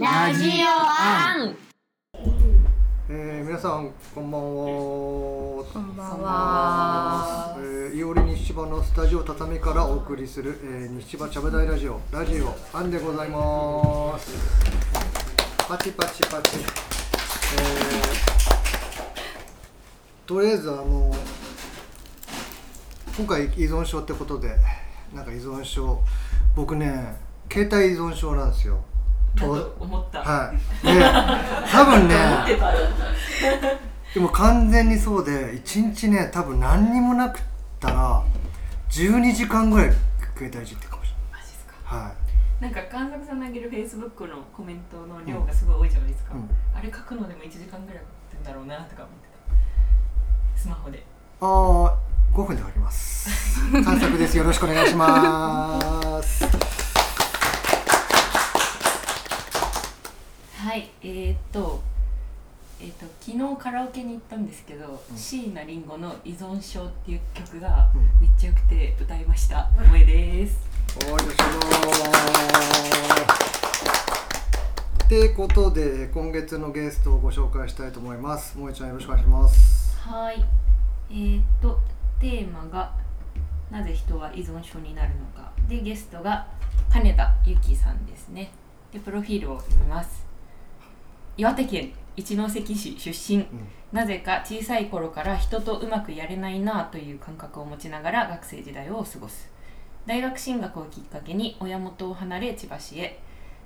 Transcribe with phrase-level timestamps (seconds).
[0.00, 1.54] ラジオアン
[3.10, 4.64] えー、皆さんこんばんは。
[5.62, 7.54] こんばんは。
[7.58, 14.32] えー、いおり西芝のスタジオ畳からお送りする、えー、西芝ちゃぶ台ラジオラジオアンでございます。
[15.68, 16.56] パチパチパチ。
[16.56, 21.14] えー、とりあえずあの
[23.18, 24.56] 今回依存症ってことで
[25.14, 26.00] なんか依存症
[26.56, 27.16] 僕ね
[27.52, 28.82] 携帯依存症なんですよ。
[29.34, 30.20] だと思った。
[30.20, 30.86] はい。
[30.86, 31.00] で
[31.70, 32.16] 多分ね。
[34.14, 37.42] でも完全にそうで1日ね多分何にもなくっ
[37.78, 38.24] たら
[38.90, 39.92] 12時間ぐらい
[40.36, 41.74] 携帯いじってるかもしマジですか。
[41.92, 42.14] れないはい
[42.62, 46.34] なんか監督さんのあげるフェイスブックのコメントの量がすごい多いじゃないですか。
[46.34, 49.28] うんあれ書くのでも1時間ぐらいかかってんだろうなとか思って
[50.56, 50.60] た。
[50.60, 51.04] スマホで。
[51.40, 51.46] あ
[51.96, 53.28] あ5分で終わります
[53.82, 56.69] 探索ですよろしくお願いします
[60.70, 60.88] はい。
[61.02, 61.82] えー、っと。
[62.80, 69.68] えー、っと昨日カラオケに行ったんですけど、うん椎名林檎の依存症っていう曲がうんめっちゃ良くて歌いました。
[69.76, 70.60] 萌えです。
[70.98, 71.44] おーいよしょ
[75.06, 80.36] ってことで今月のゲストをご紹介したいと思いますもえちゃんよろしくお願いしますはい。
[81.10, 81.80] えー、っと
[82.20, 82.92] テーマが
[83.72, 86.46] なぜ人は依存症になるのかでゲストが
[86.92, 88.52] 金田由紀さんですね。
[88.92, 90.29] でプロフィールを読みます。
[91.36, 93.38] 岩手県一関市出身。
[93.38, 93.68] うん。
[93.92, 99.50] なぜか小さい頃から人とうまくやれないなという感覚を持ちながら学生時代を過ごす。
[100.06, 103.20] 大学進学をきっかけに親元を離れ千葉市へ。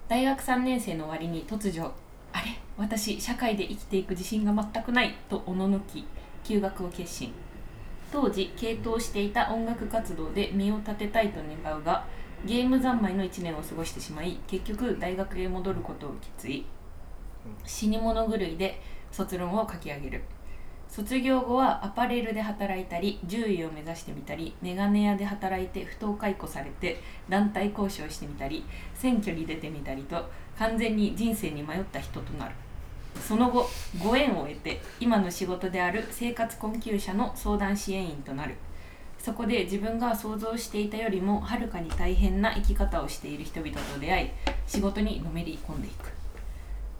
[0.09, 1.91] 大学3年生の終わりに突如
[2.33, 2.59] あれ？
[2.77, 6.06] 私社会で生きていく自信が全くないとおののき
[6.45, 7.33] 休学を決心。
[8.12, 12.06] 当時傾倒していた音楽活動で身を立てたいと願うが
[12.45, 16.65] ゲーム三昧の1年を過ごしてしまい結局大学へ戻ることを決意
[17.64, 20.23] 死に物狂いで卒論を書き上げる。
[20.89, 30.25] 卒業後はアパレルで働いたり獣医を目指してみたりメガネ屋で働いて不当解雇されて団体交渉してみたり選挙に出てみたりと
[30.56, 32.55] 完全に人生に迷った人となる。
[33.21, 33.69] その後
[34.05, 38.55] ご縁を得て今の仕事である生活困窮者の相談支援員となる。
[39.19, 44.31] そこで自分が想像していたよりもはるかに大変な生き方をしている人々と出会い
[44.66, 46.24] 仕事にのめり込んでいく。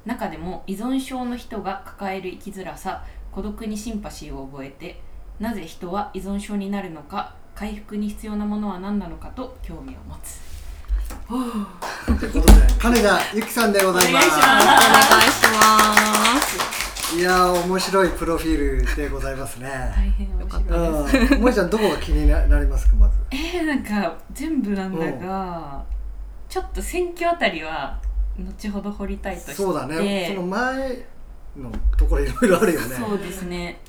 [0.05, 5.01] 中でも依存症の人が抱える生きづらさ孤独にシンパシーを覚えて
[5.41, 10.41] なぜ人は依存症になるのか回復に必要なものは何なのかと興味を持つ
[11.27, 11.37] と
[12.27, 17.17] いうことで金田由紀さんでございますお願いしますお願いします。
[17.17, 19.69] いやー面白いプロフィールでございますね。
[19.95, 23.15] 大変面白いよですうん、萌ちゃんどこが気になりますかまず？
[23.31, 25.85] えー、なんか全部なんだが
[26.49, 28.01] ちょっと選挙あたりは
[28.39, 30.33] 後ほど掘りたいとしてそうだね。
[30.35, 31.07] その前
[31.57, 32.97] のところいろいろあるよね。
[32.97, 33.81] そうですね、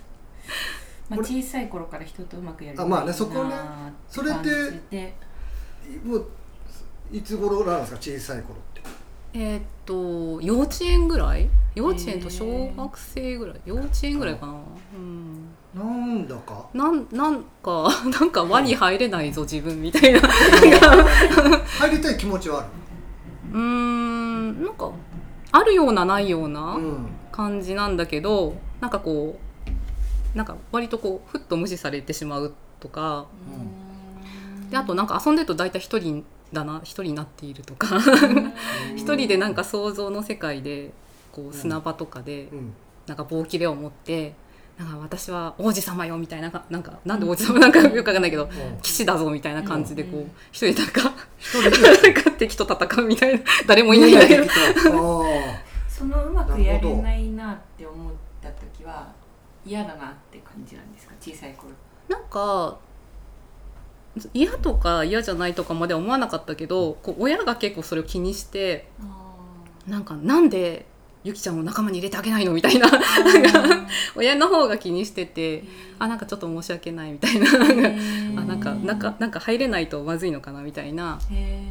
[1.09, 3.55] まあ、小さい頃から人とうまくやるあまあねそこね
[4.07, 4.50] それって
[4.91, 5.16] で
[6.03, 6.25] もう
[7.11, 7.97] いつ頃なんですか？
[8.00, 8.81] 小さい頃って。
[9.38, 11.50] えーっと幼稚園ぐらい？
[11.75, 13.55] 幼稚園と小学生ぐらい？
[13.66, 14.53] 幼稚園ぐらいかな。
[14.97, 15.50] うん。
[15.75, 16.66] なんだか。
[16.73, 17.89] なんなんか
[18.19, 20.22] なんか輪に入れないぞ自分みたいな。
[21.79, 22.67] 入りたい気持ちはある。
[23.51, 24.91] うーんなんか
[25.51, 27.07] あるようなないようなうん。
[27.31, 29.38] 感じなんだけど、なんかこ
[30.33, 33.25] うなんか割とこうふっと無視されてしまうとか。
[34.69, 36.23] であとなんか遊んでると大体一人
[36.53, 38.00] だな一人になっているとか
[38.95, 40.91] 一人でなんか想像の世界で
[41.31, 42.73] こう砂場とかでうん。
[43.05, 44.34] なんか棒切れを持って
[44.77, 48.49] なんか私は王子様よみたいなかなんかなんで王子様なんかよくわかんないけどうん。
[48.81, 50.31] 騎士だぞみたいな感じでこううん。
[50.51, 51.77] 一人でなんか一人で。
[51.81, 54.43] なんか敵と戦うみたいな誰もいないんだけど。
[54.43, 54.51] ああ。
[55.87, 59.07] そのうまくやれないなって思った時は
[59.65, 61.13] 嫌だなって感じなんですか？
[61.21, 61.71] 小さい頃。
[62.09, 62.77] なんか
[64.33, 68.87] 嫌とか嫌じゃないとかまでは思わなかったけどこう親が結構それを気にして
[69.87, 70.85] なんかなんで
[71.25, 72.53] ゆきちゃんを仲間に入れてあげないの？
[72.53, 72.87] みたいな。
[74.16, 75.63] 親の方が気にしてて
[75.97, 77.47] あなんかちょっと申し訳ないみたいな。
[77.49, 81.19] あなんかなんかなんか入れないとまずいのかなみたいな。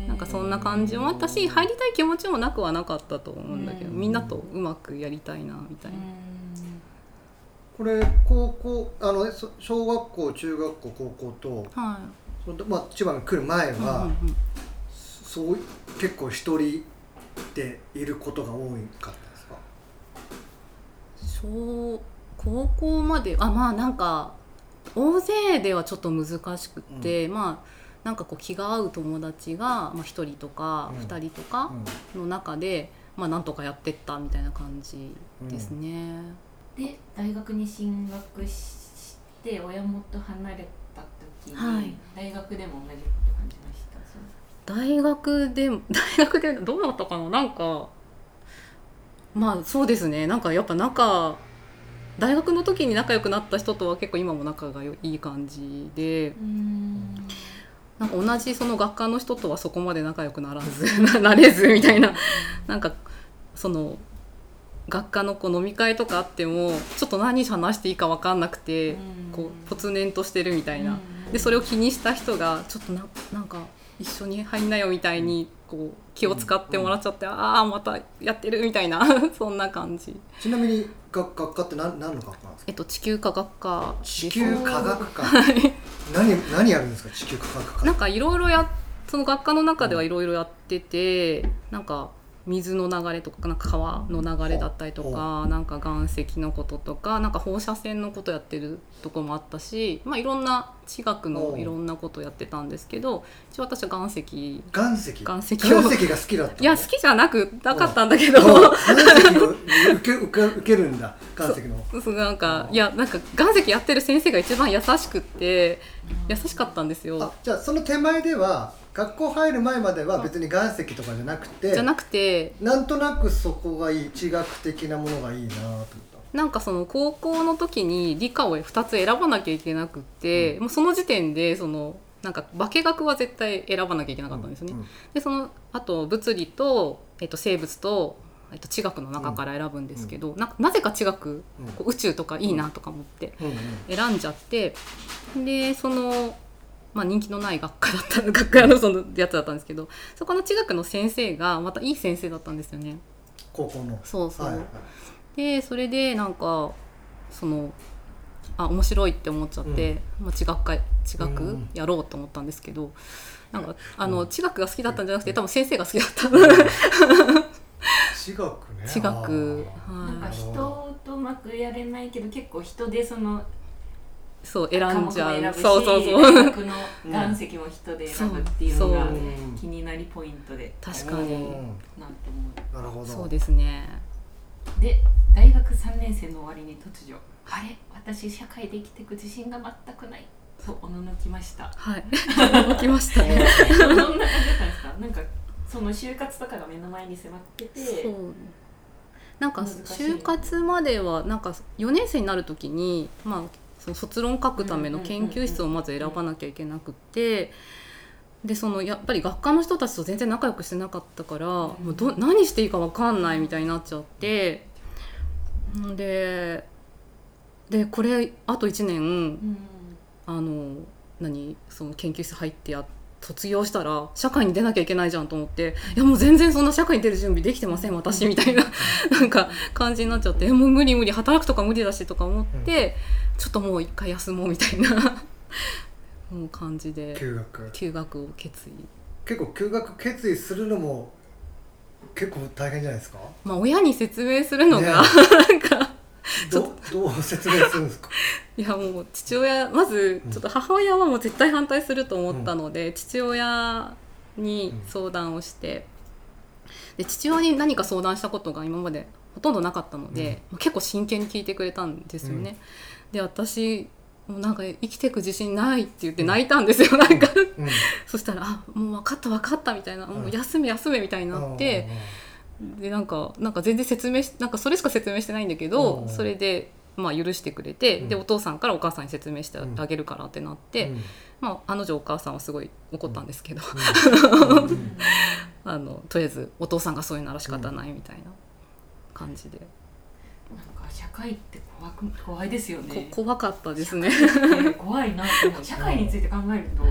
[0.09, 4.01] なんかそんな感じもあったし入りたい気持ちもなくはなかったと思うんだけどうん。
[4.01, 5.99] みんなとうまくやりたいなみたいな。
[7.79, 12.01] これ高校あのそ小学校中学校高校とは
[12.45, 14.37] そのまあ千葉に来る前い、は、うんうんうん。
[14.91, 15.59] そう
[16.01, 16.85] 結構一人
[17.55, 18.69] でいることが多
[19.01, 19.15] かっ
[21.45, 22.05] たですか。
[22.37, 24.33] 小高校まであまあなんか
[24.95, 27.75] 大勢ではちょっと難しくって、まあ
[28.05, 31.07] なんかこう気が合う友達が、まあ、1人とかうん。
[31.07, 31.73] 2人とか
[32.15, 35.15] の中で、まあなんとかやってったみたいな感じ
[35.49, 36.21] ですね。
[36.77, 41.03] で大学に進学して親元離れた
[41.47, 41.95] 時に、はい。
[42.15, 43.99] 大学でも同じこと感じました？
[44.05, 44.79] そう。
[44.79, 45.81] 大学で大
[46.27, 47.31] 学でどうだったかな？
[47.31, 47.89] なんか
[49.35, 50.27] まあそうですね。
[50.27, 51.37] なんかやっぱ仲
[52.19, 56.29] 大学の時に仲良くなった人とは結構今も仲がいい感じで。
[56.41, 57.15] うん。
[57.99, 62.13] なんか同じその学科の人とはそこまで仲良くならず ななれずみたいな。
[62.67, 62.93] なんか
[63.55, 63.99] その
[64.89, 68.97] 学科のこう飲み会とかあってもちょっと何話していいか分かんなくて
[69.33, 70.99] こうぽつねんとしてるみたいな。
[71.33, 73.59] でそれを気にした人がちょっとななんか
[74.01, 79.01] 一緒に入んなよみたいにこう気を使ってもらっちゃって、ああまたやってるみたいな
[79.37, 80.17] そんな感じ。
[80.41, 82.65] ちなみに学学科って何何の学科なんですか？
[82.67, 85.23] えっと地球科学科地球科学科。
[86.15, 87.11] 何何やるんですか？
[87.15, 87.87] 地球科学科。
[87.87, 88.69] なんかいろいろや
[89.09, 92.11] その学科の中ではいろいろやっててなんか
[92.47, 104.21] 水の流れとかなんか川の流れだったりとかなんか岩石のこととかなんか放射線のことやってるとこもあったし、まあ、いろんな地学のいろんなことやってたんですけど一応私は岩石。
[104.75, 105.23] 岩石？
[105.23, 106.61] 岩石を岩石が好きだったの？
[106.61, 108.41] いや好きじゃなくなかったんだけど。
[108.41, 111.83] お岩石を受け受け受けるんだ岩石の。
[112.03, 112.15] そう。
[112.15, 115.81] なんかいやなんか岩石やってる先生が一番優しくって
[116.29, 117.23] 優しかったんですよ。
[117.23, 117.33] あ。
[117.43, 126.15] じゃあその手前では学校入る前までは別に岩石とかじゃなくてじゃなくてなんとなくそこがいい地学的なものがいいなと思った。
[126.33, 134.73] なんかその高校の時に理科を2つ選ばなきゃいけなくって、もうその時点でそのなんか化学は絶対選ばなきゃいけなかったんですね。
[134.73, 134.87] うん。
[135.13, 138.17] でそのあと物理と、えっと、生物と、
[138.53, 141.45] えっと、地学の中から選ぶんですけど、ななぜか地学
[141.79, 141.87] うん。
[141.87, 143.97] 宇宙とかいいなとか思ってうんうん。
[143.97, 144.75] 選んじゃって
[145.37, 146.37] でその、
[146.95, 152.97] まあ、人気のない学科だった学科のそのやつだったんですけどそこの地学の先生がまたいい先生だったんですよね。
[153.53, 153.99] 高校の。
[154.05, 154.67] そうそう、はいはい。
[155.37, 156.73] でそれでなんか
[157.31, 157.73] その
[158.57, 162.93] あ面白いって思っちゃって、まあ、地学会地学うんやろうと思ったんですけど、
[163.51, 164.29] なんかあの、うん。
[164.29, 166.29] 地学が好きだったんじゃなくて多分先生が好きだった、
[168.17, 168.75] 地学。
[168.75, 169.67] ね地学。
[169.89, 173.43] なんかはい人とうまくやれないけど結構人でその
[174.45, 175.55] そう選んじゃう。
[175.55, 176.23] そうそうそう。
[176.23, 176.75] 大学の
[177.09, 179.19] 岩石も人で選ぶっていうのがそうそう。
[179.59, 181.35] 気になりポイントで確かに。
[181.35, 181.41] うん
[181.99, 182.77] なんと思う。
[182.77, 183.07] なるほど。
[183.07, 183.89] そうですね。
[184.81, 185.01] で
[185.35, 187.17] 大学3年生の終わりに突如
[187.51, 187.77] 「あれ？
[187.93, 190.27] 私社会で生きていく自信が全くない」
[190.65, 191.73] とおののきました。
[191.77, 192.05] はい。
[192.75, 193.23] 起きました。
[193.23, 193.45] ね
[193.79, 194.95] どんな感じだったんですか？
[195.01, 195.21] なんか
[195.69, 197.81] その就活とかが目の前に迫ってて。
[198.03, 198.13] そう。
[199.41, 203.43] なんか就活まではなんか4年生になる時に、まあ、
[203.85, 207.53] その卒論書くための研究室をまず選ばなきゃいけなくて。
[208.45, 214.67] でそのやっぱり学科の人たちと全然仲良くしてなかったから、もうど何していいか分かんないみたいになっちゃって
[215.79, 216.69] んで
[217.71, 219.57] でこれあと1年うん
[220.27, 220.77] あの
[221.21, 222.85] 何その研究室入ってや
[223.25, 228.63] 卒業したら社会に出なきゃいけないじゃんと思っていやもう全然そんな社会に出る準備できてません私みたいな
[229.11, 232.97] なんか感じになっちゃってえもう無理無理働くとか無理だしとか思って、
[233.39, 234.91] ちょっともう一回休もうみたいな
[236.31, 237.71] もう感じで休学。
[237.73, 238.73] 休学を決意。
[239.25, 241.11] 結構休学決意するのも
[242.15, 243.19] 結構大変じゃないですか？
[243.45, 244.93] まあ親に説明するのが、ね。
[244.93, 245.94] なんか
[246.51, 248.09] どどう説明するんですか？
[248.57, 253.95] いやもう父親まずちょっと母親はもう絶対反対すると思ったので、父親
[254.37, 255.87] に相談をして
[256.97, 262.57] で父親に何か相談したことが今までほとんどなかったので、まあ結構真剣に聞いてくれたんですよね。
[263.13, 263.89] で私
[264.29, 267.29] もうなんか生きていく自信ないって言って泣いたんですよ、なんか。
[267.59, 267.69] うん。
[268.07, 271.89] そしたら「あもう分かった分かった」みたいな「もう休め休め」みたいになって。
[272.61, 276.09] でなんかなんか全然説明しなんかそれしか説明してないんだけどうん。
[276.09, 278.09] それで、まあ、許してくれて、うん。
[278.09, 281.01] でお父さんからお母さんに説明してあげるからってなって、うん。
[281.41, 283.63] まあ、あの女お母さんはすごい怒ったんですけど、
[284.41, 284.65] うん。
[284.69, 284.97] うん。
[285.65, 288.25] あのとりあえずお父さんがそういうなら仕方ないみたいな
[289.13, 289.59] 感じで、
[290.55, 293.09] なんか社会って怖く怖いですよね。
[293.11, 294.09] こ怖かったですね。
[294.09, 295.65] ね怖いなって思う。
[295.65, 296.85] 社会について考えると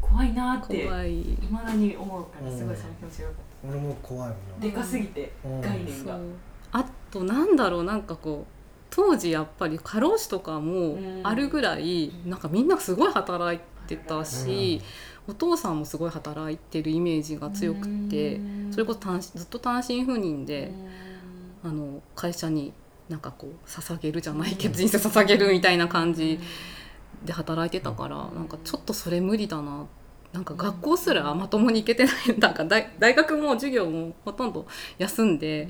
[0.00, 1.20] 怖いなって怖い。
[1.20, 5.60] いまだに思うからすごいその気持ちがよかっ俺も怖いもんたでかすぎてうん。
[5.60, 6.18] 概念が。
[6.72, 8.54] あとなんだろうなんかこう
[8.90, 14.80] 当時やっぱり過労死とかもあるぐらい、なんかみんなすごい働いてたし、
[15.26, 18.40] お父さんもすごい働いてるイメージが強くて、
[18.70, 20.72] それこそ単身ずっと単身赴任で、
[21.64, 22.72] あの会社に
[23.08, 26.38] なんかこう捧げるじゃないけど、人生捧げるみたいな感じ
[27.24, 29.86] で働いてたから、なんかちょっとそれ無理だな
[30.34, 32.14] なんか学校すらまともに行けてない。
[32.38, 34.66] なんか大大学も授業もほとんど
[34.98, 35.68] 休んで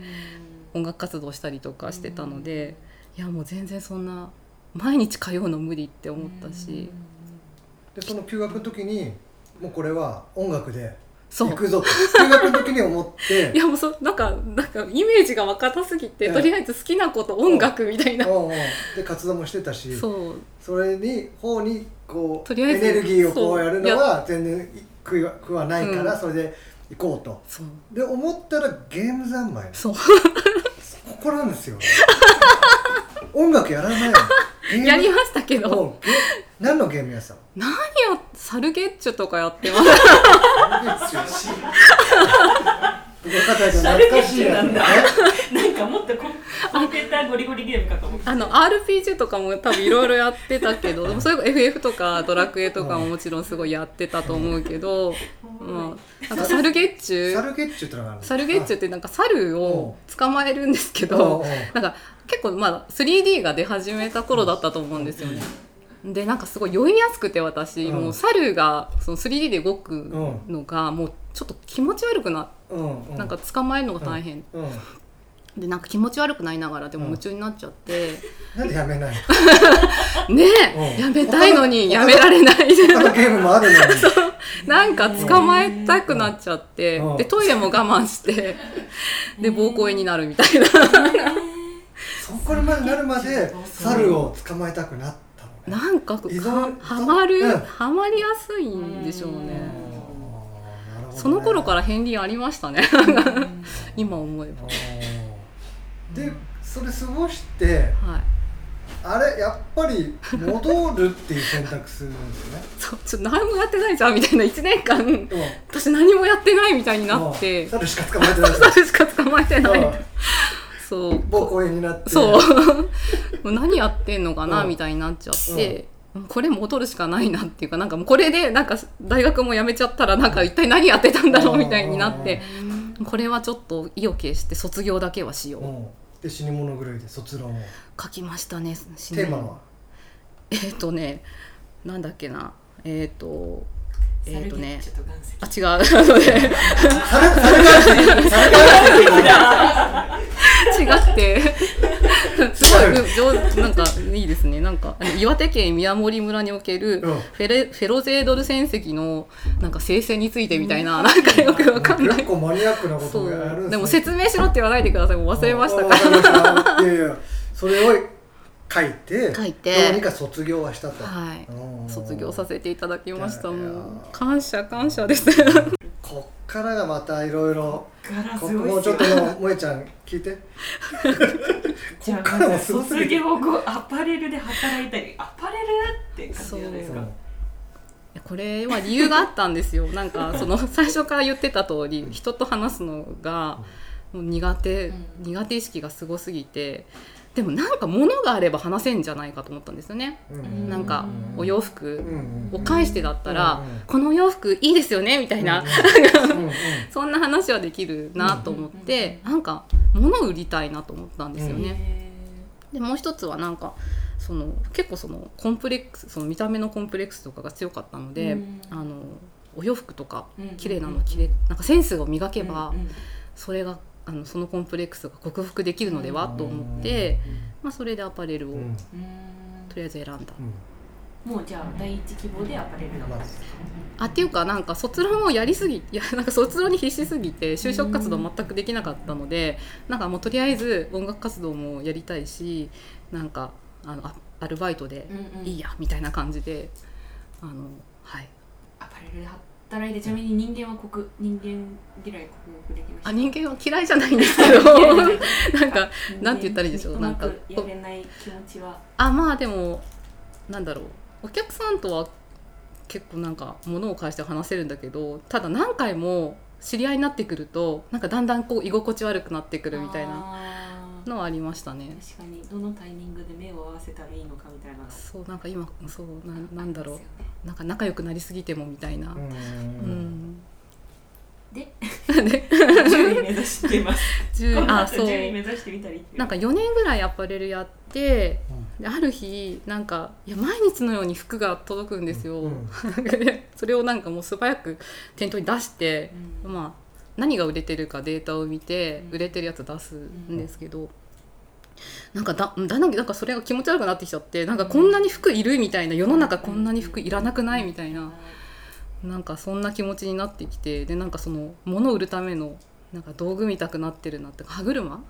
[0.72, 2.74] 音楽活動したりとかしてたので、
[3.16, 4.30] いやもう全然そんな
[4.72, 6.90] 毎日通うの無理って思ったし、
[7.94, 9.12] でその休学の時に
[9.60, 10.96] もうこれは音楽で
[11.36, 11.88] 行くぞと。
[11.88, 13.50] 休学の時に思って。
[13.54, 18.44] いやもうそなんかなんかイメージが若たすぎて、うんとりあえず好きなこと音楽みたいな、うん。
[18.44, 18.50] うん
[18.96, 19.96] で活動もしてたし。
[19.96, 20.34] そう。
[20.60, 24.68] それに方にこうエネルギーをこうやるのは全然
[25.02, 26.20] 苦は苦はないから、うん。
[26.20, 26.54] それで
[26.90, 27.42] 行こうと。
[27.92, 29.94] で思ったらゲーム三昧そう。
[29.94, 31.78] ここなんですよ。
[33.32, 34.12] 音楽やらない
[34.86, 35.98] やりましたけど
[36.64, 37.40] 何のゲームやってたの？
[37.56, 37.76] 何や
[38.32, 39.84] サルゲッチュとかやってます？
[43.24, 43.54] 懐
[44.10, 44.72] かしいやつね
[45.52, 46.32] なんかもっとコン
[46.72, 55.14] コンピューターゴリゴリゲームかと思ってあの RPG とかも多分いろいろやってたけどでもそれこそ FF とかドラクエとかももちろんすごいやってたと思うけど、
[55.60, 55.96] ま
[56.30, 58.26] あ、なんかサルゲッチュサルゲッチュってのがあるの？
[58.26, 61.94] サルゲッチュってなんか猿を捕まえるんですけどなんか
[62.26, 65.40] 結構まだ 3D が出始めた頃だったと思うんですよね。
[66.04, 68.02] でなんかすごい酔いやすくて私、うん。
[68.02, 69.92] もう猿がその 3D で動く
[70.46, 73.16] のがもうちょっと気持ち悪くなうんうん。
[73.16, 74.68] なんか捕まえるのが大変、うん。
[75.56, 77.10] でなんか気持ち悪くなりながらでもうん。
[77.12, 78.18] 夢中になっちゃって、
[78.54, 79.14] なんでやめない
[80.28, 80.44] ね
[80.98, 82.56] やめたいのにやめられない。
[84.66, 87.16] なんか捕まえたくなっちゃって、うん。
[87.16, 88.56] でトイレも我慢して。
[89.40, 90.66] で膀胱炎になるみたいな。
[90.66, 95.23] そこまでなるまで猿を捕まえたくなったのね
[95.66, 97.60] なんかはまる、うん。
[97.60, 99.62] はまりやすいんでしょうね、
[101.10, 102.82] その頃から片鱗ありましたね。
[103.96, 104.68] 今思えば。
[106.14, 108.20] でそれ過ごしてはい。
[109.02, 112.64] あれやっぱり戻るっていう選択するんですよね。
[112.78, 115.28] そうちょっと何もやってないじゃんみたいな1年間うん。
[115.68, 117.64] 私何もやってないみたいになって。
[117.64, 117.70] うん。
[117.70, 118.50] 猿しか捕まえてない。
[118.50, 119.78] で す猿しか捕まえてない。
[119.78, 119.94] うん
[120.88, 121.12] そう。
[121.14, 122.10] 膀胱炎になって。
[122.10, 122.32] そう。
[122.32, 122.38] も
[123.44, 124.68] う何やってんのかなうん。
[124.68, 125.88] みたいになっちゃって、
[126.28, 132.40] これ戻るしかないなっていうかなんかもうこれでなんか大学も辞めちゃったらなんか一体何やってたんだろうみたいになって。
[133.04, 135.86] これはちょっと意を決して卒業だけはしよう、うん。
[136.22, 137.58] で死に物狂いで卒論を。
[138.00, 138.76] 書きましたね
[139.14, 139.58] テーマは？
[140.50, 141.22] えっ、とね
[141.84, 142.52] なんだっけな。
[142.84, 143.66] えっ、と
[144.26, 144.80] えっ、とね。
[144.82, 145.64] ちょっと岩石。
[145.64, 146.00] あ違う。
[146.00, 146.50] あのね
[150.80, 151.40] 違くて。
[152.54, 154.60] すごい上手なんかいいですね。
[154.60, 157.14] なんか岩手県宮森村におけるうん。
[157.14, 159.28] フェレフェロゼードル戦績の
[159.60, 162.16] なんか生成についてみたいな、 なんかよくわかんない。
[162.16, 163.66] 結構マニアックなことそをやるんですね。
[163.68, 163.70] う。
[163.70, 165.16] でも説明しろって言わないでください。
[165.16, 166.82] もう忘れましたかあわかりました。
[166.82, 167.16] いやいや。
[167.54, 167.94] それを
[168.72, 169.88] 書いて書いて。
[169.88, 171.04] どうにか卒業はしたと。
[171.04, 171.46] はい。
[171.50, 173.50] うん卒業させていただきました。
[173.50, 173.58] もう
[174.12, 175.26] 感謝感謝です
[176.04, 177.86] こっからがまたいろいろ。
[178.42, 180.36] もうちょっともう萌ちゃん聞いて。
[181.98, 185.64] じゃあこっからもすごす卒ぎて業後アパレルで働いたりアパレル
[186.12, 187.04] って感じじゃないですか。
[188.22, 189.86] これは理由があったんですよ。
[189.86, 193.60] なんかその 最初から言ってた通り人と話すのが
[194.12, 195.06] もう苦手、うん。
[195.20, 196.84] 苦手意識がすごすぎて
[197.34, 200.68] でもなんか物があれば話せんじゃないかと思ったんですよね、うん。
[200.68, 202.50] なんかお洋服うん。
[202.52, 203.74] を返してだったら、うん。
[203.76, 205.64] うんこのお洋服いいですよねみたいな、
[206.90, 213.74] そんな話はできるなと思って、なんか物を売りたいなと思ったんですよね、へでもう一つはなんか
[214.18, 218.60] その結構そのコンプレックスその見た目のコンプレックスとかが強かったので、うん。
[218.70, 218.96] あの
[219.56, 222.72] お洋服とかー綺麗なの着れなんかセンスを磨けば、
[223.36, 227.18] それがあのそのコンプレックスが克服できるのではと思って、
[227.62, 228.58] まあ、それでアパレルをうん。
[228.60, 228.68] うん。
[228.68, 228.74] うん
[229.68, 230.32] とりあえず選んだ、
[231.24, 233.46] もうじゃあ第一希望でアパレルだったんですか
[233.98, 239.58] あっていうかなんか卒論をやりすぎ いやなんか卒論に必死すぎて就職活動全くできなかったので、
[239.88, 242.70] なんかもうとりあえず音楽活動もやりたいし
[243.10, 243.52] なんか
[243.84, 245.46] あのあアルバイトでうんうん。
[245.46, 246.68] いいやみたいな感じで
[247.40, 247.64] あの
[248.02, 248.28] はい。
[248.78, 249.26] アパレルで
[249.70, 251.48] 働いてちなみに人間は克人間
[252.04, 252.34] 嫌い克
[252.66, 253.08] 服できました？
[253.10, 254.60] あ人間は嫌いじゃないんですけど。
[255.60, 255.88] なんか
[256.20, 257.00] なんて言ったらいいでしょう？
[257.00, 258.78] なんかやれない気持ちは。
[258.96, 259.82] あまあでも
[260.48, 260.84] なんだろう。
[261.24, 262.08] お客さんとは
[262.86, 270.63] 結構なんか物を返して話せるんだけどただ何回も知り合いになってくるとなんかだんだんこう居心地悪くなってくるみたいな
[271.06, 271.96] のはありましたね。
[272.00, 272.42] 確かに。
[272.50, 274.88] どのタイミングで目を合わせたらいいのかみたいな。
[274.90, 276.96] そうなんか今そうなんなんだろう。
[276.96, 277.04] ね。
[277.44, 279.24] なんか仲良くなりすぎてもみたいな、ううん。
[279.24, 280.36] ん、
[281.52, 281.72] で
[282.08, 284.02] で10位目指してます。
[284.42, 285.06] 10このあそう。
[285.06, 288.40] 後10位目指してみたりなんか4年ぐらいアパレルやって
[288.80, 292.68] である日なんかいや毎日のように服が届くんですよ、うん。
[293.54, 294.78] それをなんかもう素早く
[295.14, 296.10] 店頭に出して、
[296.42, 296.83] まあ
[297.16, 300.90] 何が売れてるかデータを見て売れてるやつ出すんですけど、
[302.12, 308.12] なんかだだんだんなんかそれが気持ち悪くなってきちゃってなんかこんなに服いるみたいな世の中こんなに服いらなくないみたいな
[309.02, 312.56] なんかそんな気持ちになってきてでなんかその物を売るための
[312.92, 315.02] なんか道具見たくなってるなって歯車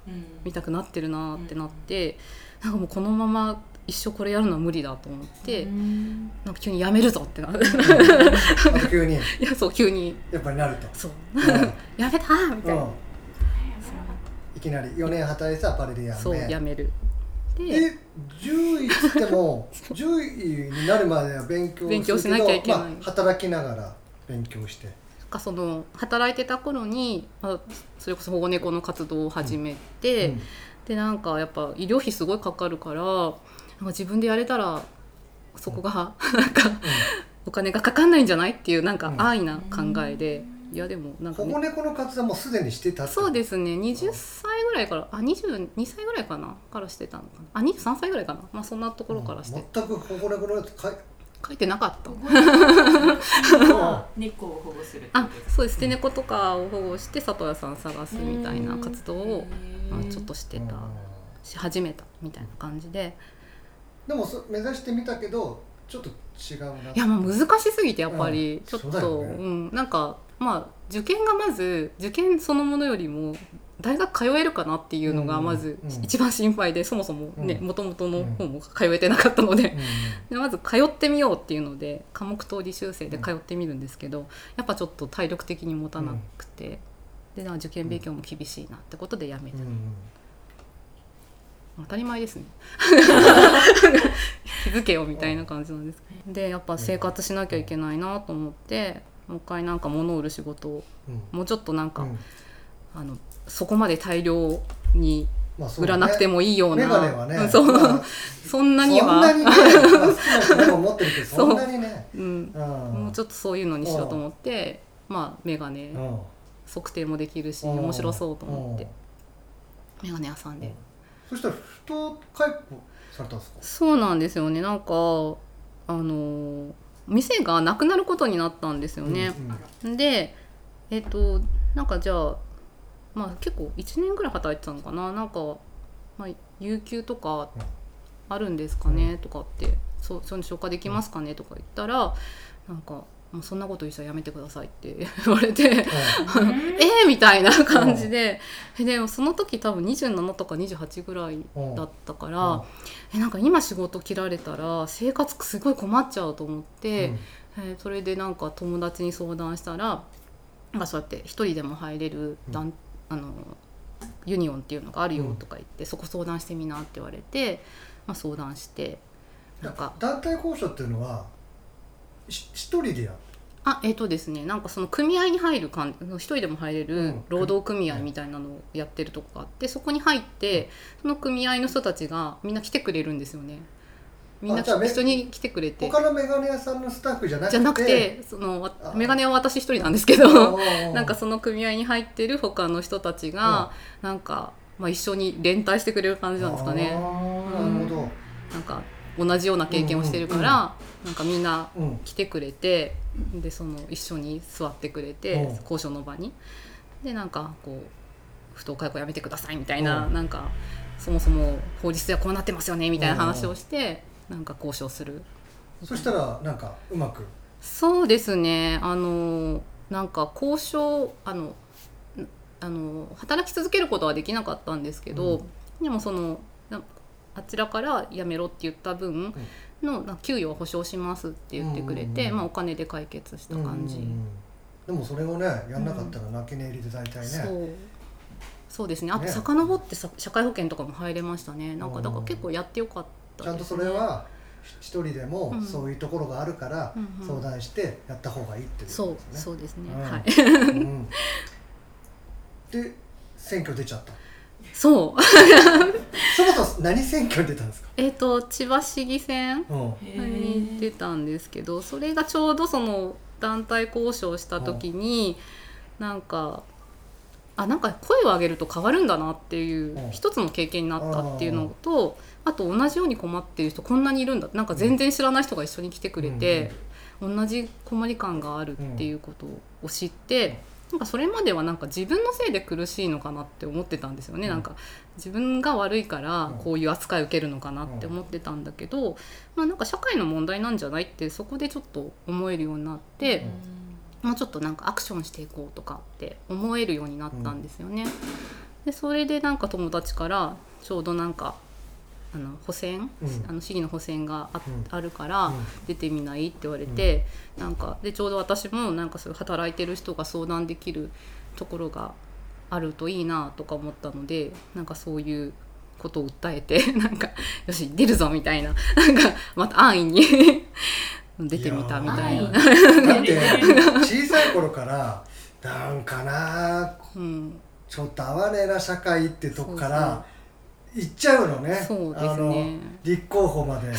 [0.42, 2.18] 見たくなってるなってなって、
[2.62, 5.72] なんかもうこのまま一生これやるのは無理だと思って、な
[6.52, 9.16] んか急にやめるぞってなってあと急に。
[9.40, 10.16] いやそう急に。
[10.30, 10.88] やっぱりなると。
[10.92, 11.10] そう。
[11.34, 11.42] うん。
[11.96, 12.88] やめたーみたいな、うん。
[14.56, 16.90] いきなり4年働いてたアパレルやめそうやめる。
[17.58, 17.98] でで
[18.40, 22.80] 10位っつっても 10位になるまでは勉強勉強しなきゃいけない。
[22.80, 23.94] まあ、働きながら
[24.26, 24.86] 勉強して。
[24.86, 24.94] なん
[25.28, 27.60] かその働いてた頃に、まあ、
[27.98, 30.40] それこそ保護猫の活動を始めて、うん。
[30.86, 33.02] でなんかやっぱ医療費すごいかかるから
[33.78, 34.82] なんか自分でやれたら
[35.56, 36.70] そこが なんか
[37.46, 39.20] お金がかかんないんじゃないっていうなんかうん。
[39.20, 43.72] 安易な考えで、いやでもなんか、保護ね、猫の活動もすでにしてたそうですね。
[43.72, 47.60] 20歳ぐらいからあ22歳ぐらいかなからしてたのかな。
[47.60, 48.40] あ23歳ぐらいかな。
[48.52, 50.96] まあそんなところからして、全く保護猫のやつかい
[51.46, 52.10] 書いてなかった。
[54.16, 55.74] 猫を保護するあそうです。
[55.74, 59.46] 捨て猫とかを保護して里屋さん探すみたいな活動を、
[59.90, 60.74] まあ、ちょっとしてた。
[61.44, 63.16] し始めたみたいな感じで
[64.06, 66.90] でもそ目指してみたけどちょっと違うな。
[66.94, 68.54] いやまあ難しすぎてやっぱり。
[68.54, 68.64] うん。
[68.64, 69.34] ちょっと、そうね。
[69.34, 73.34] うん、なんかまあ受験がまず受験そのものよりも
[73.80, 75.44] 大学通えるかなっていうのがうん。
[75.44, 76.04] まずうん。
[76.04, 77.66] 一番心配でそもそもねうん。
[77.66, 79.76] もともとの方も通えてなかったので。
[80.30, 86.78] まず通ってみようっていうので科目等離修正で通ってみるんですけどやっぱちょっと体力的に持たなくて、
[87.36, 89.78] で受験勉強も厳しいなってことでやめた、うん
[91.76, 92.44] 当たり前ですね。
[94.64, 96.02] 気づけよみたいな感じなんです。
[96.26, 101.22] でやっぱ生活しなきゃいけないなと思ってもう一回なんか物を売る仕事をうん。
[101.32, 102.18] もうちょっとなんか、うん。
[102.94, 104.60] あのそこまで大量
[104.94, 105.28] に
[105.78, 107.36] 売らなくてもいいようなメガネはね。
[107.36, 108.02] う んそう、まあ。
[108.46, 109.22] そんなには。
[111.24, 112.16] そんなにね、 う。
[112.16, 115.88] そんもうちょっとそういうのにしようと思ってまあメガネ。
[115.88, 116.18] うん。
[116.72, 117.78] 測定もできるしうん。
[117.78, 118.86] 面白そうと思って。
[120.02, 120.08] うん。
[120.08, 120.72] メガネ屋さんで
[121.28, 122.82] そしたら不当解雇
[123.12, 123.58] されたんですか？
[123.60, 124.60] そうなんですよね。
[124.60, 124.84] なんか
[125.86, 126.74] あの
[127.06, 129.32] 店がなくなることになったんですよね、
[129.82, 130.34] で
[130.90, 131.40] えっ、と
[131.74, 132.36] なんかじゃあ
[133.14, 135.12] まあ結構1年ぐらい働いてたのかな。
[135.12, 135.56] なんか、
[136.16, 136.28] まあ、
[136.60, 137.50] 有給とか
[138.28, 139.76] あるんですかね、とかって。
[139.98, 142.14] そうそれに消化できますかねとか言ったら
[142.68, 143.04] なんか
[143.34, 144.94] もうそんなこと言ったらやめてくださいって
[145.26, 148.40] 言われて えーみたいな感じで、
[148.78, 151.38] でもその時多分27とか28ぐらい
[151.76, 152.64] だったから、
[153.12, 156.88] えなんか今仕事切られたら生活すごい困っちゃうと思って、
[157.58, 160.02] えーそれでなんか友達に相談したら
[160.72, 162.72] なんかそうやって一人でも入れる団、
[163.08, 163.32] あの
[164.26, 167.62] ユニオンっていうのがあるよとか言って、そこ相談してみなって言われて、
[168.06, 168.98] まあ、相談して
[169.62, 171.24] なんか団体交渉っていうのは
[172.28, 173.16] し一人でやる？
[173.66, 177.24] あえっ、とですねなんかその組合に入るかん一人でも入れうるん。
[177.28, 180.68] 労働組合みたいなのをやってるとこがあってそこに入って
[181.00, 183.60] その組合の人たちがみんな来てくれるんですよね。
[184.42, 185.88] みんな一緒に来てくれて。
[185.90, 187.56] 他のメガネ屋さんのスタッフじゃなくて？
[187.56, 193.70] じゃなくてそのメガネは私一人なんですけどななんかその組合に入ってる他の人たちが
[194.02, 196.90] なんか、まあ、一緒に連帯してくれる感じなんですかね。
[196.90, 198.08] なるほど。
[198.52, 198.82] なんか
[199.18, 200.74] 同じような経験をしてるから、
[201.04, 201.98] なんかみんなうん。
[202.04, 202.94] 来てくれて
[203.34, 205.56] でその一緒に座ってくれて、うん。
[205.62, 206.32] 交渉の場に。
[207.02, 207.86] でなんかこう
[208.54, 210.12] 不当解雇やめてくださいみたいな、うん。
[210.14, 210.48] なんか
[210.98, 215.22] そもそも法律ではこうなってますよねみたいな話をして、なんか交渉する。
[215.82, 217.24] そしたらなんかうまく？
[217.60, 218.78] そうですね。
[218.82, 221.54] あのなんか交渉あのん
[222.60, 225.44] あの働き続けることはできなかったんですけど、
[225.82, 226.36] でもそのな
[227.34, 229.34] あちらから辞めろって言った分
[229.82, 234.06] の、給与は保証しますって言ってくれて、まあ、お金で解決した感じ、
[234.86, 237.68] でもそれをねやんなかったら泣き寝入りで大体ね、そう。
[238.68, 239.12] そうですね。
[239.12, 239.30] あとね。
[239.30, 241.76] 遡ってさ社会保険とかも入れましたね。
[241.76, 242.24] なんかだかうん。
[242.24, 244.26] ら結構やってよかったちゃんとそれは
[244.80, 245.62] 一人でもうん。
[245.62, 246.94] そういうところがあるから
[247.24, 249.38] 相談してやった方がいいっていうこそうとですね。
[249.38, 250.02] そうですね、うん。
[250.02, 250.24] はい。
[250.70, 251.08] うん。
[252.70, 252.94] で
[253.36, 254.12] 選挙出ちゃった。
[254.74, 255.22] そう。
[256.36, 257.88] そもそも何選挙に出たんですか？
[257.96, 259.94] えっと千葉市議選うん。
[260.04, 265.36] に出たんですけどそれがちょうどその団体交渉した時に
[265.98, 266.64] なんか
[267.56, 270.10] あなんか声を上げると変わるんだなっていううん。
[270.10, 276.72] 一つの経験になったっていうのとあと同じように困っている人こんなにいるんだなんか全然知らない人が一緒に来てくれて、
[277.22, 279.46] 同じ困り感があるっていうこと
[279.82, 280.58] を知って、
[280.92, 284.52] なんかそれまではなんか自分のせいで苦しいのかなって思ってたんですよね、うん。
[284.52, 284.76] なんか
[285.16, 286.58] 自分が悪いからうん。
[286.58, 289.16] こういう扱いを受けるのかなって思ってたんだけど、
[289.56, 293.46] まあ、なんか社会の問題なんじゃないってそこでちょっと思えるようになって。
[294.22, 298.06] もうちょっとなんかアクションしていこうとかって思えるようになったんですよね。
[298.86, 301.54] でそれでなんか友達からちょうどなんか
[302.34, 303.44] あの補選、うん。
[303.48, 304.84] あの市議の補選があ,、うん。
[304.90, 305.54] あるからうん。
[305.86, 311.10] 出てみないって言われて、なんかでちょうど私もなんかそういう働いてる人が相談できる
[311.56, 312.12] ところが
[312.70, 315.52] あるといいなとか思ったのでなんかそういう
[315.98, 317.30] ことを訴えて なんか
[317.66, 320.66] よし出るぞみたいななんかまた安易に
[321.38, 322.50] 出てみたみたいな。
[322.50, 323.36] だって
[324.02, 325.24] 小さい頃から
[325.62, 327.60] なんかなうん。
[327.88, 330.24] ちょっと哀れな社会ってとこから
[330.94, 331.74] 行っちゃうのね。
[331.86, 332.30] そうですね。
[332.30, 333.88] あの立候補まで。
[333.88, 333.90] い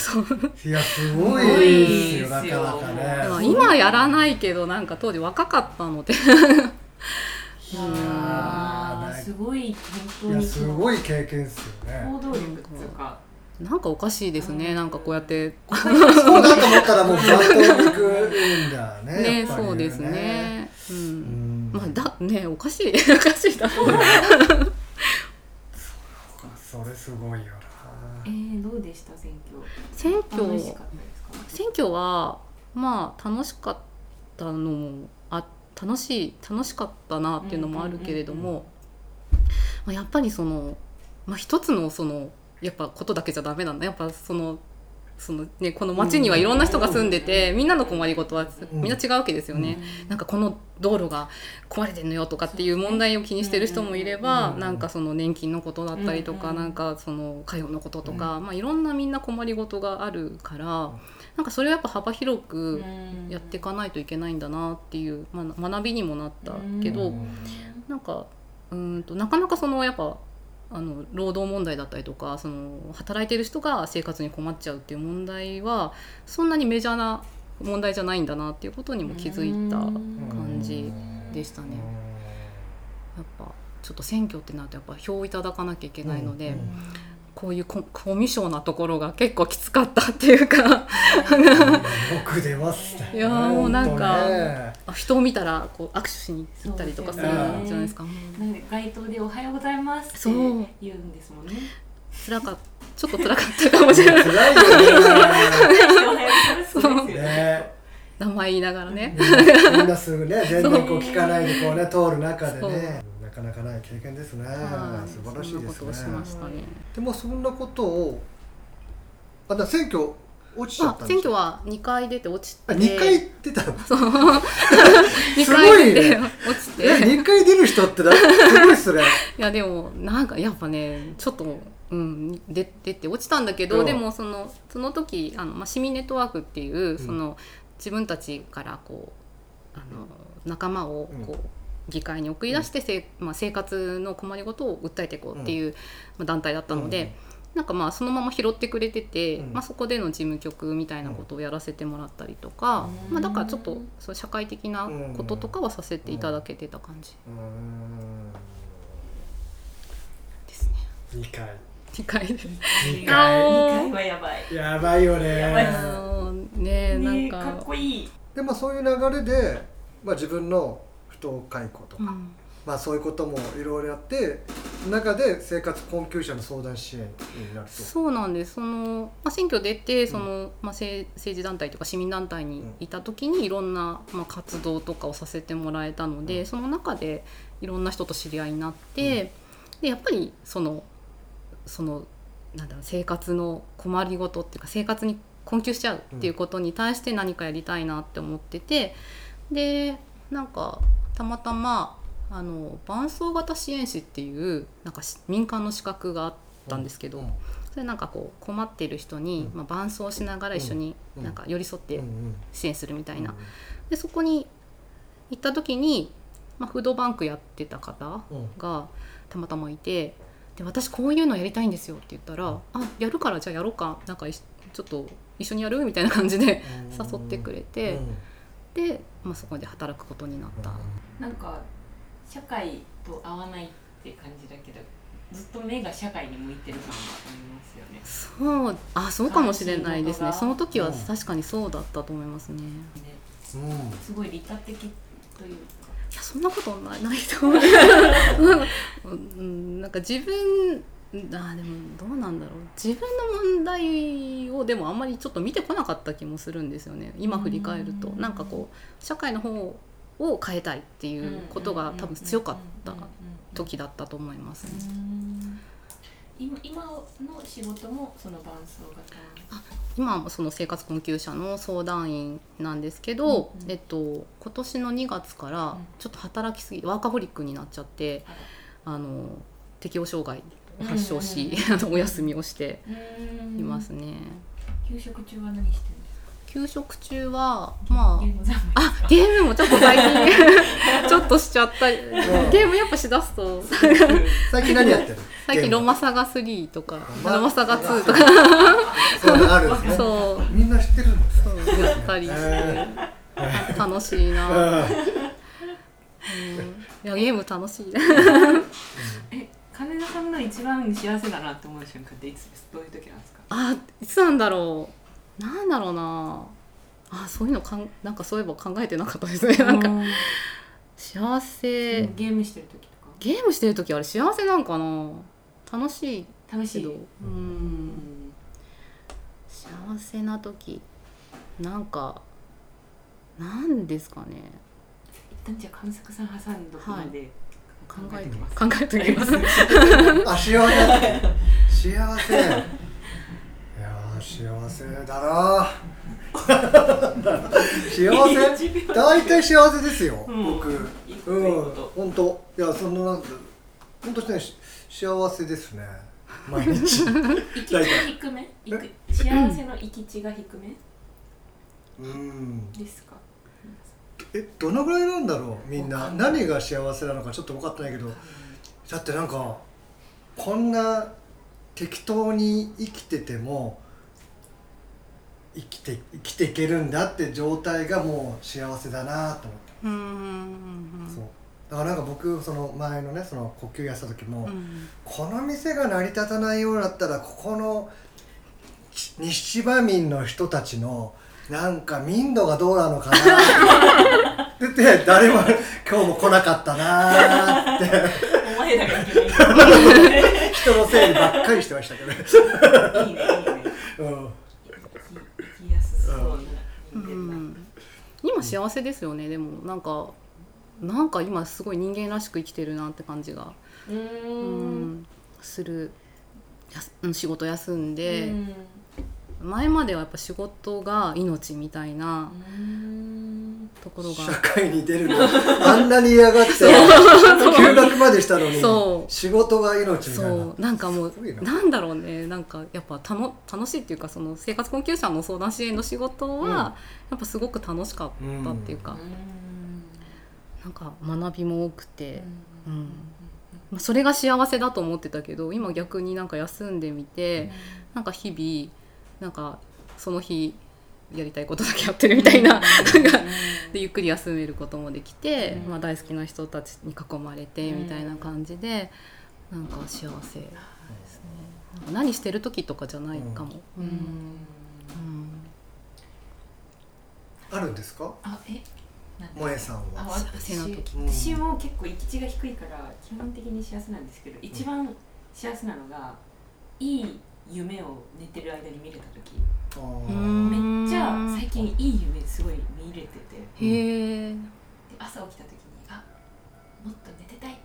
[0.71, 1.87] やすごいで
[2.19, 3.03] すよなかなかまね
[3.37, 6.13] あ今やらないけどなんか当時若かったので。
[6.13, 9.75] いやすごいい
[10.21, 12.09] 本当にやすごい経験ですよね。
[12.11, 13.17] 行動力っていうか。
[13.59, 14.73] なんかおかしいですね。
[14.73, 15.55] なんかこうやって。
[15.69, 15.75] そ
[16.39, 18.29] うだと思ったらもうバントに行く
[18.69, 20.69] んだねねやっぱりそうですね。
[20.89, 21.69] ううん。
[21.69, 22.93] んまあだねおかしい。
[23.13, 23.67] おかしいだ
[26.83, 27.53] それすごいよ
[28.25, 29.15] えー、どうでした？
[29.17, 29.61] 選挙。
[29.91, 30.43] 選挙。
[30.43, 31.29] 楽しかったですか？
[31.47, 32.39] 選挙は
[32.73, 33.77] まあ楽しかっ
[34.35, 35.45] たのもあ
[35.81, 38.65] 楽しい楽しかったなっていうのもあるけれども、
[39.85, 40.75] まあ、やっぱりその、
[41.25, 42.29] まあ、一つのその
[42.61, 43.85] やっぱことだけじゃダメなんだ。
[43.85, 44.59] やっぱその
[45.17, 48.81] そのね、この町にはいろんな人が住んでて、みんなの困りごとはうん。
[48.81, 49.77] みんな違うわけですよね。
[50.09, 51.29] なんかこの道路が
[51.69, 54.59] 壊れてんのよとかっていう問題を気にしてる人もいれば、うん。
[54.59, 56.55] なんかその年金のことだったりとか、うん。
[56.57, 60.65] なんかその介護のこととか、まあいろんなみんな困りごとがあるから、
[61.37, 62.83] なんかそれをやっぱ幅広く
[63.29, 67.27] やっていかないといけないんだなっていう、まあ、学びにもなったけど、うん。
[67.87, 68.25] なんか
[68.71, 70.17] うーんとなかなかそのやっぱ
[70.75, 75.93] あの労働問題だったりとかその働いてる人が生活に困っちゃうっていう問題は
[76.25, 77.23] そんなにメジャーな
[77.61, 79.93] 問題じゃないんだなっていうことにも気づいたうん。
[80.29, 80.91] 感じ
[81.33, 81.77] でしたね。
[83.17, 86.59] やっぱちょっと選挙ってなるとやっぱ票をいただかなきゃいけないので、うん
[87.35, 90.87] こういうココミュ障なところが結構きつかったっていうか
[92.25, 98.03] 僕出ますねいやもうなんかね人を見たらこう握手しに行ったりとかするじゃそうですよねないですか。
[98.39, 100.33] なんで街頭で「おはようございます」ってそう
[100.81, 101.53] 言うんですもんね。
[102.25, 102.57] 辛か
[102.95, 105.01] ちょっと辛かったかもしれない辛いよねおはようご
[106.81, 107.75] ざいます。
[108.17, 109.13] 名前言いながらね。
[109.73, 113.03] みんなすぐね全然こう聞かないでこうね通る中でね
[113.35, 114.45] かなかない経験ですね。
[114.47, 115.09] はい。
[115.09, 116.63] 素晴らしいですそんなことをしねましたね。
[116.95, 118.21] でもそんなことを
[119.49, 120.11] あだ選挙
[120.55, 122.73] 落ちちゃったんですあ選挙は2回出て落ちて。
[122.73, 123.83] あ二回出たの？2
[125.43, 126.31] すごい回出てね。
[126.47, 129.03] 落ちえて二回出る人ってだすごいっすね。
[129.37, 131.59] いやでもなんかやっぱねちょっと、
[131.91, 133.85] うん、出出て落ちたんだけど、うん。
[133.85, 137.35] でもそのその時あの、まあ、市民ネットワークっていうその、
[137.77, 139.11] 自分たちからこ
[139.75, 140.07] うあの
[140.45, 141.39] 仲間をこう、うん
[141.89, 145.75] 議会に送り出してせ、まあ、生活の困りごとを訴えていこうっていう、
[146.17, 147.13] まあ、団体だったので、
[147.55, 149.53] なんかまあそのまま拾ってくれてて、うん。
[149.53, 153.13] まあ、そこでの事務局みたいなことをやらせてもらったりとか、うん。
[153.13, 157.13] まあ、だからちょっとそう社会的なこととかはさせていただけてた感じ。
[157.27, 158.33] うーん。
[160.47, 160.73] ですね。
[161.13, 161.47] 二回。
[161.93, 162.27] 2回。
[162.27, 163.15] で二二回。
[163.15, 164.53] 回はやばい。
[164.53, 165.39] やばいよね。
[165.39, 165.65] やばい
[166.61, 167.37] ねなんか。
[167.37, 168.11] ねかっこいい。
[168.35, 169.61] でまあそういう流れで、
[170.03, 170.81] まあ、自分の
[171.25, 172.31] 不当解雇とか、うん。
[172.65, 174.43] まあそういうこともいろいろやって
[174.89, 177.71] 中で生活困窮者の相談支援になると。
[177.71, 178.55] そうなんです。
[178.55, 186.45] その、まあ、選挙出てその、まあ、政政治団体とか市民団体にいた時にいろんな、まあ、活動とかをさせてもらえたので、うん。
[186.45, 187.23] その中で
[187.61, 189.31] いろんな人と知り合いになって、
[189.81, 190.83] でやっぱりその
[191.65, 192.05] その
[192.55, 198.95] なんだろう生活の困りごとっていうか生活に困窮しちゃうっていうことに対して何かやりたいなって思ってて
[199.51, 199.97] で
[200.31, 200.79] なんか
[201.15, 201.97] たまたま
[202.29, 206.33] あの伴走型支援士っていうなんかし民間の資格があっ
[206.67, 207.33] たんですけど、うん。
[207.71, 209.57] それなんかこう困っている人に、うん。
[209.57, 211.23] まあ、伴走しながら一緒にうん。
[211.23, 212.01] なんか寄り添って
[212.51, 213.33] 支援するみたいな、
[213.89, 214.47] でそこに
[215.29, 216.11] 行った時に、
[216.57, 218.49] まあ、フードバンクやってた方うん。
[218.57, 218.87] が
[219.29, 220.15] たまたまいて
[220.55, 225.05] で私こういうのやりたいんですよって言ったら「あやるからじゃあやろうかなんかちょっと
[225.37, 227.99] 一緒にやる?」みたいな感じで誘ってくれて、
[228.75, 230.71] で、まあ、そこで働くことになった。
[231.19, 231.61] なんか
[232.29, 233.69] 社会と合わないっ
[234.03, 234.79] て感じだけど
[235.31, 236.99] ずっと目が社会に向いてる感があ
[237.31, 238.01] りますよね。
[238.03, 240.31] そうあそうかもしれないですね。
[240.33, 240.93] その時はうん。
[240.93, 242.69] 確かにそうだったと思いますねね。
[243.55, 243.97] うん。
[243.97, 244.89] すごい利他的という
[245.37, 245.85] か。
[246.11, 247.61] いやそんなことないないと思う。
[249.37, 250.83] うんなんか自分
[251.31, 252.55] あでもどうなんだろう。
[252.75, 257.13] 自分の問題をでもあんまりちょっと見てこなかった気もするんですよね。
[257.17, 258.09] 今振り返ると。
[258.09, 258.21] うん。
[258.21, 259.49] なんかこう社会の方
[260.19, 262.93] を変えたいっていうことが多分強かった
[263.53, 264.71] 時だったと思いますね。
[266.37, 267.05] 今今の
[267.45, 269.15] 仕事もその伴走型？
[269.97, 273.71] 今はその生活困窮者の相談員なんですけど、うんうん。
[273.71, 278.25] えっと、今年の2月からうんちょっと働きすぎワーカホリックになっちゃって
[278.83, 279.29] あの
[279.79, 280.41] 適応障害を
[280.83, 281.73] 発症し、うん。
[281.73, 282.81] あのお休みをして
[283.57, 284.05] いますね。
[284.07, 284.17] ね。
[284.89, 286.31] 給食中は何してるんですか？
[286.47, 291.89] 休食中はまゲーム三昧ああゲームもちょっと最近 ちょっとしちゃった。
[291.91, 293.63] ゲームやっぱしだすと。
[294.51, 295.17] 最近何やってる？
[295.47, 298.19] 最近ロママサガ3とかロマサガ2とか。
[299.21, 299.95] そうね。
[299.97, 300.53] そう。
[300.53, 301.63] みんな知ってるんですね。
[301.65, 302.27] そうやったり。
[302.27, 304.83] してへ楽しいな、うん、うん。
[304.83, 304.85] い
[307.03, 307.93] やゲーム楽しい
[310.55, 312.69] 一番幸せだなって思う瞬間っていつです？
[312.71, 313.39] どういう時なんですか？
[313.49, 314.89] あいつなんだろ
[315.39, 315.43] う。
[315.43, 316.45] なんだろうな。
[317.09, 319.57] あそういうのかんなんかそういえば考えてなかったですね。
[319.57, 319.89] なんか
[320.95, 323.09] 幸せ、ゲームしてる時とか？
[323.19, 325.11] ゲームしてる時あれ幸せなんかな？
[325.69, 326.85] 楽しい楽しい？
[326.85, 328.31] うん。
[329.49, 329.67] 幸
[329.99, 330.79] せな時。
[331.59, 332.21] なんか
[333.37, 334.51] なんですかね。
[335.43, 337.03] 一旦じゃあ観測さん挟んどくまで。
[337.03, 337.31] 考えて
[337.95, 338.55] 考えてます。
[338.55, 339.31] 考えておきます。
[340.27, 340.75] あ幸せ。
[341.69, 342.33] 幸せ。
[342.33, 345.71] いやー幸せだな
[346.35, 346.45] 幸
[348.57, 348.69] せ？
[348.93, 350.43] 大体幸せですよ、うん。
[350.43, 350.67] 僕。
[351.27, 351.53] うん。
[351.95, 352.43] 本当。
[352.57, 353.29] いやそのなんか
[354.03, 354.55] 本当ねし
[354.89, 355.85] 幸せですね。
[356.49, 357.05] 毎日。
[357.05, 358.49] 行き地が低め？
[358.65, 359.29] いく幸せ
[359.63, 360.75] の行き地が低め？
[361.99, 362.71] うん。
[362.73, 363.14] ですか？
[364.35, 365.71] えどのぐらいなんだろう？
[365.71, 366.11] みんな。
[366.11, 368.09] 何が幸せなのかちょっと分かってないけど。
[368.89, 369.57] だってなんか
[370.35, 371.07] こんな
[371.73, 373.79] 適当に生きてても
[375.55, 379.47] 生きて生きていけるんだって状態がもう幸せだなと
[379.83, 381.23] 思って、そう。
[381.71, 384.87] だからなんか僕その前のねその呼吸やった時も、うん。
[385.03, 387.89] この店が成り立たないようだったらここの
[388.91, 391.15] ち西芝民の人たちの
[391.49, 393.17] なんか民度がどうなのかな。
[394.43, 395.41] って言って誰も
[395.89, 397.85] 今日も来なかったなーって。
[398.55, 400.53] お前らがいけない。
[400.53, 403.63] 人のせいにばっかりしてましたけど、いいねいいね。
[406.93, 407.55] うん、
[408.23, 409.27] 今幸せですよね。
[409.29, 410.07] でもなんか
[410.81, 413.53] なんか今すごい人間らしく生きてるなって感じが、
[413.89, 414.93] うん。
[415.01, 415.05] ん。
[415.41, 415.91] する。
[416.73, 418.55] やすうん仕事休んうで、ん
[419.45, 423.69] 前まではやっぱ仕事が命みたいなうん。
[423.81, 424.15] ところが。
[424.15, 425.15] 社会に出るの。
[425.63, 428.59] あんなに嫌がって 休学までしたのに。
[428.59, 429.11] そう。
[429.11, 430.29] 仕事が命みたいな。
[430.29, 430.61] そう。
[430.61, 431.53] なんかもうな。
[431.53, 432.25] なんだろうね。
[432.27, 436.49] なんかやっぱたの楽しいっていうかその生活困窮者の相談支援の仕事は、うん。
[436.49, 436.73] や
[437.15, 438.09] っぱすごく楽しかっ
[438.43, 438.97] たっていうか、
[440.63, 442.23] なんか学びも多くて、
[442.65, 442.89] うん。
[443.71, 447.51] まあ、それが幸せだと思ってたけど今逆になんか休んでみて、
[447.93, 448.84] なんか日々
[449.19, 449.59] なんか
[449.97, 450.53] その日
[451.13, 452.71] やりたいことだけやってるみたいな、なんか
[453.71, 455.69] でゆっくり休めることもできて、うん。
[455.71, 458.91] まあ、大好きな人たちに囲まれてみたいな感じで、
[459.51, 460.49] なんか幸せですね。
[461.75, 463.85] なんか何してる時とかじゃないかも、ううん。
[463.87, 463.91] ん
[467.51, 468.13] あるんですか？
[468.23, 468.61] あえ？
[469.35, 474.93] 萌えさんあは私私も結構行き地が低いから基本的に幸せなんですけど一番
[475.33, 476.13] 幸せなのが
[476.81, 479.33] いい夢を寝てる間に見れた時。
[479.77, 483.35] めっちゃ最近いい夢すごい見れてて。
[483.65, 484.37] へえで
[484.99, 485.57] 朝起きた時に
[485.89, 486.01] あ
[486.83, 487.53] もっと寝てたい。
[487.53, 487.55] っ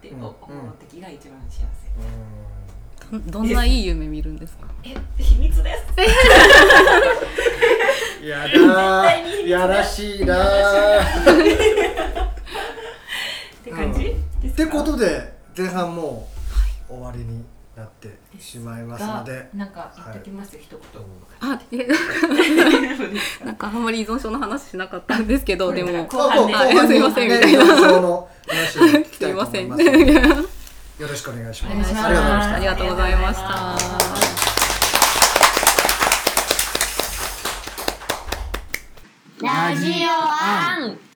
[0.00, 0.34] てうん思う
[0.80, 1.66] 時が一番幸せ、
[3.16, 4.66] うどどんないい夢見るんですか？
[4.82, 5.84] え秘密です。
[8.22, 9.14] ん やだ
[9.46, 11.00] やらしいなー。
[13.60, 14.16] って感じ、で
[14.48, 14.62] すか？
[14.64, 16.28] ってことで前半も
[16.88, 17.44] う終わりに
[17.76, 21.02] なってしまいますのでなんか言っときますよ、一言。
[21.40, 21.58] あ
[23.44, 26.46] なんかあんまり依存症の話しなかったんですけどでも後
[26.86, 29.32] すいませんねみたいな依存症の話を聞きすたいと
[31.02, 34.28] よろしくお願いしますお願いしますありがとうございましたありがとうございまし
[39.38, 41.11] たラジオアン